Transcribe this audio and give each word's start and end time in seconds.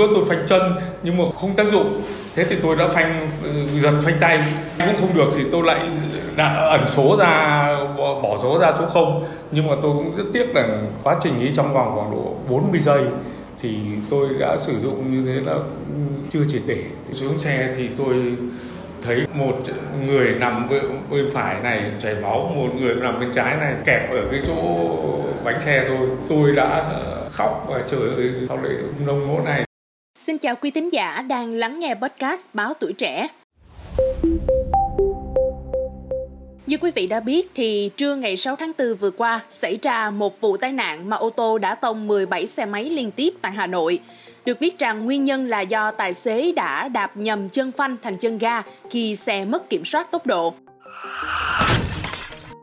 Bữa 0.00 0.06
tôi 0.14 0.24
phanh 0.24 0.46
chân, 0.46 0.60
nhưng 1.02 1.16
mà 1.16 1.24
không 1.34 1.54
tác 1.56 1.68
dụng. 1.68 2.02
Thế 2.34 2.44
thì 2.44 2.56
tôi 2.62 2.76
đã 2.76 2.88
phanh 2.88 3.30
ừ, 3.42 3.50
giật 3.80 3.92
phanh 4.02 4.16
tay. 4.20 4.44
Cũng 4.78 4.96
không 4.96 5.14
được 5.14 5.30
thì 5.36 5.42
tôi 5.52 5.62
lại 5.64 5.88
đã 6.36 6.54
ẩn 6.54 6.88
số 6.88 7.16
ra, 7.18 7.66
bỏ 7.98 8.38
số 8.42 8.58
ra 8.58 8.72
số 8.78 8.86
không. 8.86 9.24
Nhưng 9.50 9.66
mà 9.66 9.74
tôi 9.82 9.92
cũng 9.92 10.16
rất 10.16 10.24
tiếc 10.32 10.54
là 10.54 10.82
quá 11.02 11.16
trình 11.20 11.40
ấy 11.40 11.52
trong 11.54 11.74
vòng 11.74 11.92
khoảng 11.94 12.10
độ 12.10 12.34
40 12.48 12.80
giây 12.80 13.04
thì 13.62 13.78
tôi 14.10 14.28
đã 14.40 14.56
sử 14.58 14.80
dụng 14.80 15.12
như 15.12 15.26
thế 15.26 15.50
là 15.52 15.58
chưa 16.30 16.44
triệt 16.48 16.62
để. 16.66 16.84
Xuống 17.12 17.38
xe 17.38 17.72
thì 17.76 17.88
tôi 17.96 18.14
thấy 19.02 19.26
một 19.34 19.56
người 20.06 20.34
nằm 20.40 20.68
bên 21.10 21.28
phải 21.32 21.56
này 21.62 21.90
chảy 22.00 22.14
máu, 22.14 22.52
một 22.56 22.68
người 22.80 22.94
nằm 22.94 23.20
bên 23.20 23.32
trái 23.32 23.56
này 23.56 23.74
kẹp 23.84 24.10
ở 24.10 24.22
cái 24.30 24.40
chỗ 24.46 24.54
bánh 25.44 25.60
xe 25.60 25.84
tôi 25.88 26.08
tôi 26.28 26.52
đã 26.52 26.64
ờ, 26.92 27.28
khóc 27.30 27.66
và 27.68 27.82
trời 27.86 28.00
ơi 28.16 28.30
sau 28.48 28.56
lại 28.62 28.72
nông 29.06 29.28
nỗi 29.28 29.44
này? 29.44 29.65
Xin 30.26 30.38
chào 30.38 30.56
quý 30.56 30.70
tín 30.70 30.88
giả 30.88 31.22
đang 31.22 31.50
lắng 31.50 31.80
nghe 31.80 31.94
podcast 31.94 32.46
Báo 32.54 32.74
Tuổi 32.74 32.92
Trẻ. 32.92 33.28
Như 36.66 36.76
quý 36.80 36.90
vị 36.94 37.06
đã 37.06 37.20
biết 37.20 37.50
thì 37.54 37.90
trưa 37.96 38.14
ngày 38.14 38.36
6 38.36 38.56
tháng 38.56 38.72
4 38.78 38.94
vừa 38.94 39.10
qua 39.10 39.40
xảy 39.48 39.78
ra 39.82 40.10
một 40.10 40.40
vụ 40.40 40.56
tai 40.56 40.72
nạn 40.72 41.10
mà 41.10 41.16
ô 41.16 41.30
tô 41.30 41.58
đã 41.58 41.74
tông 41.74 42.06
17 42.06 42.46
xe 42.46 42.66
máy 42.66 42.84
liên 42.84 43.10
tiếp 43.10 43.34
tại 43.42 43.52
Hà 43.52 43.66
Nội. 43.66 43.98
Được 44.44 44.60
biết 44.60 44.78
rằng 44.78 45.04
nguyên 45.04 45.24
nhân 45.24 45.46
là 45.46 45.60
do 45.60 45.90
tài 45.90 46.14
xế 46.14 46.52
đã 46.52 46.88
đạp 46.88 47.16
nhầm 47.16 47.48
chân 47.48 47.72
phanh 47.72 47.96
thành 48.02 48.16
chân 48.16 48.38
ga 48.38 48.62
khi 48.90 49.16
xe 49.16 49.44
mất 49.44 49.70
kiểm 49.70 49.84
soát 49.84 50.10
tốc 50.10 50.26
độ. 50.26 50.54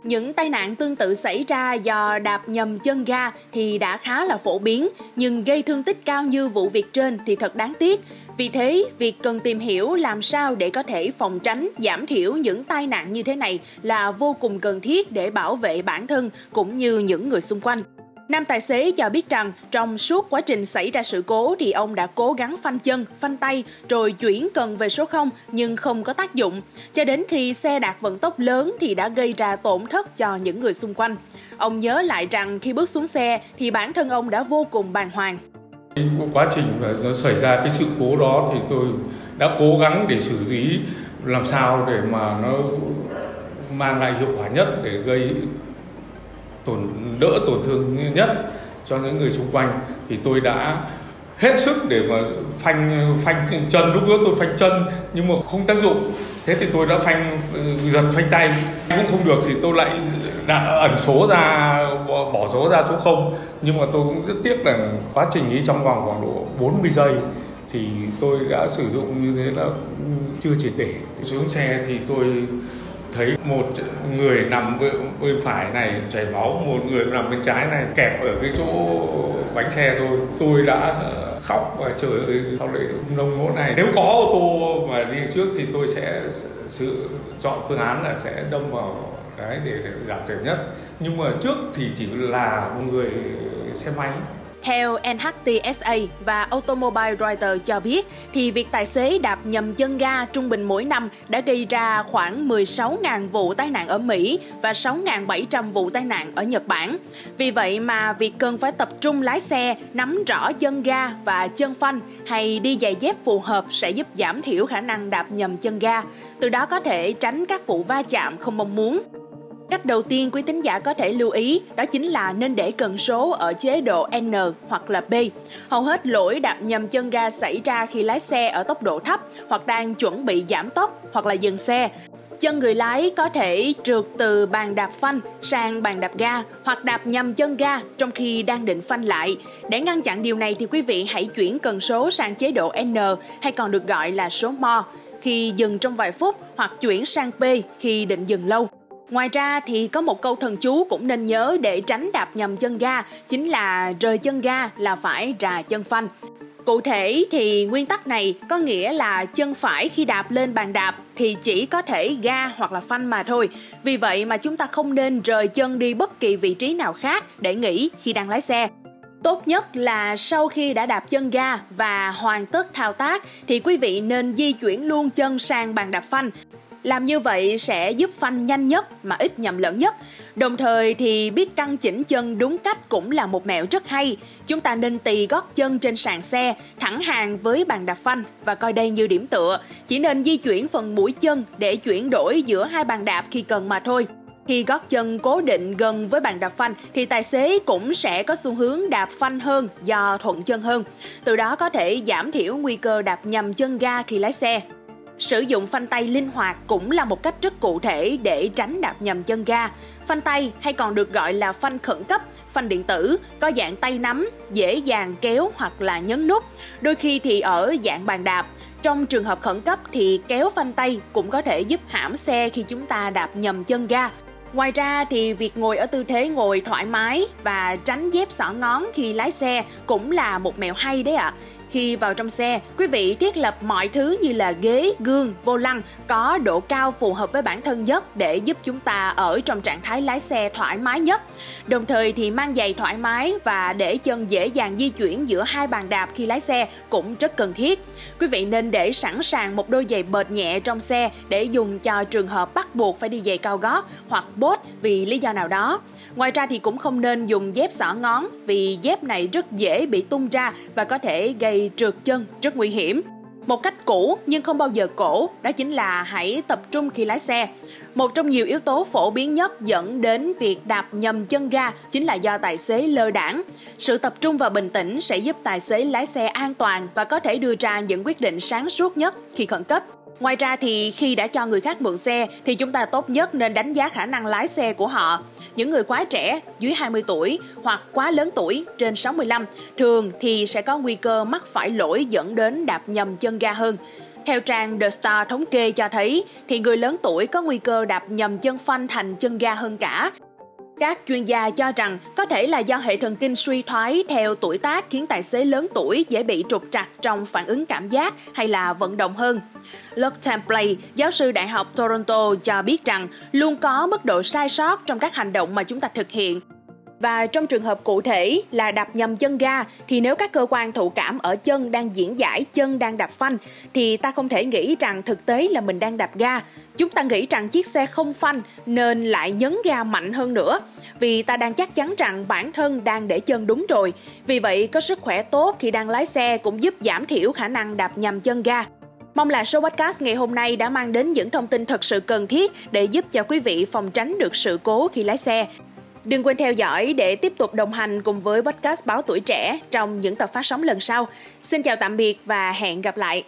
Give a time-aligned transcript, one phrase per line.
[0.04, 4.26] Những tai nạn tương tự xảy ra do đạp nhầm chân ga thì đã khá
[4.26, 7.74] là phổ biến, nhưng gây thương tích cao như vụ việc trên thì thật đáng
[7.80, 8.02] tiếc.
[8.38, 12.34] Vì thế, việc cần tìm hiểu làm sao để có thể phòng tránh, giảm thiểu
[12.34, 16.08] những tai nạn như thế này là vô cùng cần thiết để bảo vệ bản
[16.08, 17.82] thân cũng như những người xung quanh.
[18.30, 21.72] Nam tài xế cho biết rằng trong suốt quá trình xảy ra sự cố thì
[21.72, 25.76] ông đã cố gắng phanh chân, phanh tay rồi chuyển cần về số 0 nhưng
[25.76, 26.62] không có tác dụng.
[26.94, 30.36] Cho đến khi xe đạt vận tốc lớn thì đã gây ra tổn thất cho
[30.36, 31.16] những người xung quanh.
[31.58, 34.94] Ông nhớ lại rằng khi bước xuống xe thì bản thân ông đã vô cùng
[34.94, 35.38] bàng hoàng.
[36.34, 38.86] Quá trình mà nó xảy ra cái sự cố đó thì tôi
[39.38, 40.80] đã cố gắng để xử lý
[41.26, 42.58] làm sao để mà nó
[43.78, 45.30] mang lại hiệu quả nhất để gây
[46.66, 46.88] tổn,
[47.20, 48.30] đỡ tổn thương nhất
[48.86, 49.80] cho những người xung quanh.
[50.10, 50.86] Thì tôi đã
[51.38, 52.18] hết sức để mà
[52.60, 54.72] phanh phanh chân, lúc đó tôi phanh chân
[55.14, 56.12] nhưng mà không tác dụng.
[56.46, 57.40] Thế thì tôi đã phanh,
[57.92, 58.56] giật phanh tay.
[58.90, 60.00] Cũng không được thì tôi lại
[60.48, 63.36] đã ẩn số ra, bỏ số ra số không.
[63.62, 66.92] Nhưng mà tôi cũng rất tiếc là quá trình ấy trong vòng khoảng độ 40
[66.92, 67.14] giây
[67.72, 67.88] thì
[68.20, 69.68] tôi đã sử dụng như thế là
[70.44, 70.94] chưa triệt để.
[71.24, 72.26] Xuống xe thì tôi
[73.16, 73.70] thấy một
[74.18, 74.80] người nằm
[75.22, 78.66] bên phải này chảy máu một người nằm bên trái này kẹp ở cái chỗ
[79.54, 80.18] bánh xe thôi.
[80.40, 82.84] tôi đã ờ, khóc và trời ơi sao lại
[83.18, 83.74] nông nỗi này.
[83.78, 86.22] Nếu có ô tô mà đi trước thì tôi sẽ
[86.68, 87.10] sự
[87.42, 90.58] chọn phương án là sẽ đâm vào đấy để, để giảm thiểu nhất.
[91.00, 93.10] Nhưng mà trước thì chỉ là một người
[93.74, 94.12] xe máy
[94.64, 100.26] theo NHTSA và Automobile Reuters cho biết, thì việc tài xế đạp nhầm chân ga
[100.26, 104.72] trung bình mỗi năm đã gây ra khoảng 16.000 vụ tai nạn ở Mỹ và
[104.72, 106.98] 6.700 vụ tai nạn ở Nhật Bản.
[107.38, 111.48] Vì vậy mà việc cần phải tập trung lái xe, nắm rõ chân ga và
[111.48, 115.32] chân phanh hay đi giày dép phù hợp sẽ giúp giảm thiểu khả năng đạp
[115.32, 116.04] nhầm chân ga,
[116.40, 119.02] từ đó có thể tránh các vụ va chạm không mong muốn.
[119.74, 122.72] Cách đầu tiên quý tín giả có thể lưu ý đó chính là nên để
[122.72, 124.34] cần số ở chế độ N
[124.68, 125.14] hoặc là B.
[125.70, 129.00] Hầu hết lỗi đạp nhầm chân ga xảy ra khi lái xe ở tốc độ
[129.00, 131.90] thấp hoặc đang chuẩn bị giảm tốc hoặc là dừng xe.
[132.40, 136.84] Chân người lái có thể trượt từ bàn đạp phanh sang bàn đạp ga hoặc
[136.84, 139.38] đạp nhầm chân ga trong khi đang định phanh lại.
[139.70, 142.72] Để ngăn chặn điều này thì quý vị hãy chuyển cần số sang chế độ
[142.84, 142.96] N
[143.42, 144.86] hay còn được gọi là số mo
[145.22, 147.44] khi dừng trong vài phút hoặc chuyển sang P
[147.80, 148.70] khi định dừng lâu.
[149.14, 152.58] Ngoài ra thì có một câu thần chú cũng nên nhớ để tránh đạp nhầm
[152.58, 156.08] chân ga, chính là rời chân ga là phải rà chân phanh.
[156.66, 160.74] Cụ thể thì nguyên tắc này có nghĩa là chân phải khi đạp lên bàn
[160.74, 163.50] đạp thì chỉ có thể ga hoặc là phanh mà thôi.
[163.84, 166.94] Vì vậy mà chúng ta không nên rời chân đi bất kỳ vị trí nào
[166.94, 168.68] khác để nghỉ khi đang lái xe.
[169.24, 173.60] Tốt nhất là sau khi đã đạp chân ga và hoàn tất thao tác thì
[173.60, 176.30] quý vị nên di chuyển luôn chân sang bàn đạp phanh
[176.84, 179.96] làm như vậy sẽ giúp phanh nhanh nhất mà ít nhầm lẫn nhất.
[180.36, 184.18] Đồng thời thì biết căn chỉnh chân đúng cách cũng là một mẹo rất hay.
[184.48, 188.24] Chúng ta nên tì gót chân trên sàn xe, thẳng hàng với bàn đạp phanh
[188.46, 189.60] và coi đây như điểm tựa.
[189.88, 193.42] Chỉ nên di chuyển phần mũi chân để chuyển đổi giữa hai bàn đạp khi
[193.42, 194.08] cần mà thôi.
[194.48, 198.24] Khi gót chân cố định gần với bàn đạp phanh thì tài xế cũng sẽ
[198.24, 200.84] có xu hướng đạp phanh hơn do thuận chân hơn.
[201.24, 204.62] Từ đó có thể giảm thiểu nguy cơ đạp nhầm chân ga khi lái xe.
[205.24, 208.82] Sử dụng phanh tay linh hoạt cũng là một cách rất cụ thể để tránh
[208.82, 209.70] đạp nhầm chân ga.
[210.08, 213.76] Phanh tay hay còn được gọi là phanh khẩn cấp, phanh điện tử, có dạng
[213.76, 216.44] tay nắm, dễ dàng kéo hoặc là nhấn nút.
[216.82, 218.48] Đôi khi thì ở dạng bàn đạp.
[218.82, 222.50] Trong trường hợp khẩn cấp thì kéo phanh tay cũng có thể giúp hãm xe
[222.50, 224.10] khi chúng ta đạp nhầm chân ga.
[224.54, 228.54] Ngoài ra thì việc ngồi ở tư thế ngồi thoải mái và tránh dép xỏ
[228.54, 231.26] ngón khi lái xe cũng là một mẹo hay đấy ạ.
[231.26, 231.34] À
[231.74, 235.58] Khi vào trong xe, quý vị thiết lập mọi thứ như là ghế, gương, vô
[235.58, 239.40] lăng có độ cao phù hợp với bản thân nhất để giúp chúng ta ở
[239.46, 241.22] trong trạng thái lái xe thoải mái nhất.
[241.68, 245.44] Đồng thời thì mang giày thoải mái và để chân dễ dàng di chuyển giữa
[245.48, 247.86] hai bàn đạp khi lái xe cũng rất cần thiết.
[248.20, 251.80] Quý vị nên để sẵn sàng một đôi giày bệt nhẹ trong xe để dùng
[251.80, 255.34] cho trường hợp bắt buộc phải đi giày cao gót hoặc bốt vì lý do
[255.34, 255.82] nào đó.
[256.16, 259.86] Ngoài ra thì cũng không nên dùng dép xỏ ngón vì dép này rất dễ
[259.86, 263.02] bị tung ra và có thể gây trượt chân rất nguy hiểm.
[263.48, 267.06] Một cách cũ nhưng không bao giờ cổ, đó chính là hãy tập trung khi
[267.06, 267.48] lái xe.
[267.96, 271.72] Một trong nhiều yếu tố phổ biến nhất dẫn đến việc đạp nhầm chân ga
[271.92, 273.44] chính là do tài xế lơ đảng.
[273.78, 277.04] Sự tập trung và bình tĩnh sẽ giúp tài xế lái xe an toàn và
[277.04, 279.84] có thể đưa ra những quyết định sáng suốt nhất khi khẩn cấp.
[280.20, 283.36] Ngoài ra thì khi đã cho người khác mượn xe thì chúng ta tốt nhất
[283.36, 285.24] nên đánh giá khả năng lái xe của họ.
[285.56, 289.46] Những người quá trẻ, dưới 20 tuổi hoặc quá lớn tuổi, trên 65,
[289.78, 293.54] thường thì sẽ có nguy cơ mắc phải lỗi dẫn đến đạp nhầm chân ga
[293.54, 293.78] hơn.
[294.26, 297.86] Theo trang The Star thống kê cho thấy, thì người lớn tuổi có nguy cơ
[297.86, 300.12] đạp nhầm chân phanh thành chân ga hơn cả.
[300.80, 304.36] Các chuyên gia cho rằng có thể là do hệ thần kinh suy thoái theo
[304.36, 307.90] tuổi tác khiến tài xế lớn tuổi dễ bị trục trặc trong phản ứng cảm
[307.90, 309.42] giác hay là vận động hơn.
[309.96, 314.50] Luke Templey, giáo sư Đại học Toronto cho biết rằng luôn có mức độ sai
[314.50, 316.42] sót trong các hành động mà chúng ta thực hiện
[317.04, 320.46] và trong trường hợp cụ thể là đạp nhầm chân ga, thì nếu các cơ
[320.50, 323.38] quan thụ cảm ở chân đang diễn giải, chân đang đạp phanh,
[323.74, 326.40] thì ta không thể nghĩ rằng thực tế là mình đang đạp ga.
[326.78, 330.60] Chúng ta nghĩ rằng chiếc xe không phanh nên lại nhấn ga mạnh hơn nữa,
[331.00, 333.94] vì ta đang chắc chắn rằng bản thân đang để chân đúng rồi.
[334.28, 337.48] Vì vậy, có sức khỏe tốt khi đang lái xe cũng giúp giảm thiểu khả
[337.48, 338.64] năng đạp nhầm chân ga.
[339.16, 342.00] Mong là số podcast ngày hôm nay đã mang đến những thông tin thật sự
[342.00, 345.48] cần thiết để giúp cho quý vị phòng tránh được sự cố khi lái xe.
[346.06, 349.60] Đừng quên theo dõi để tiếp tục đồng hành cùng với podcast Báo Tuổi Trẻ
[349.72, 351.08] trong những tập phát sóng lần sau.
[351.42, 353.24] Xin chào tạm biệt và hẹn gặp lại.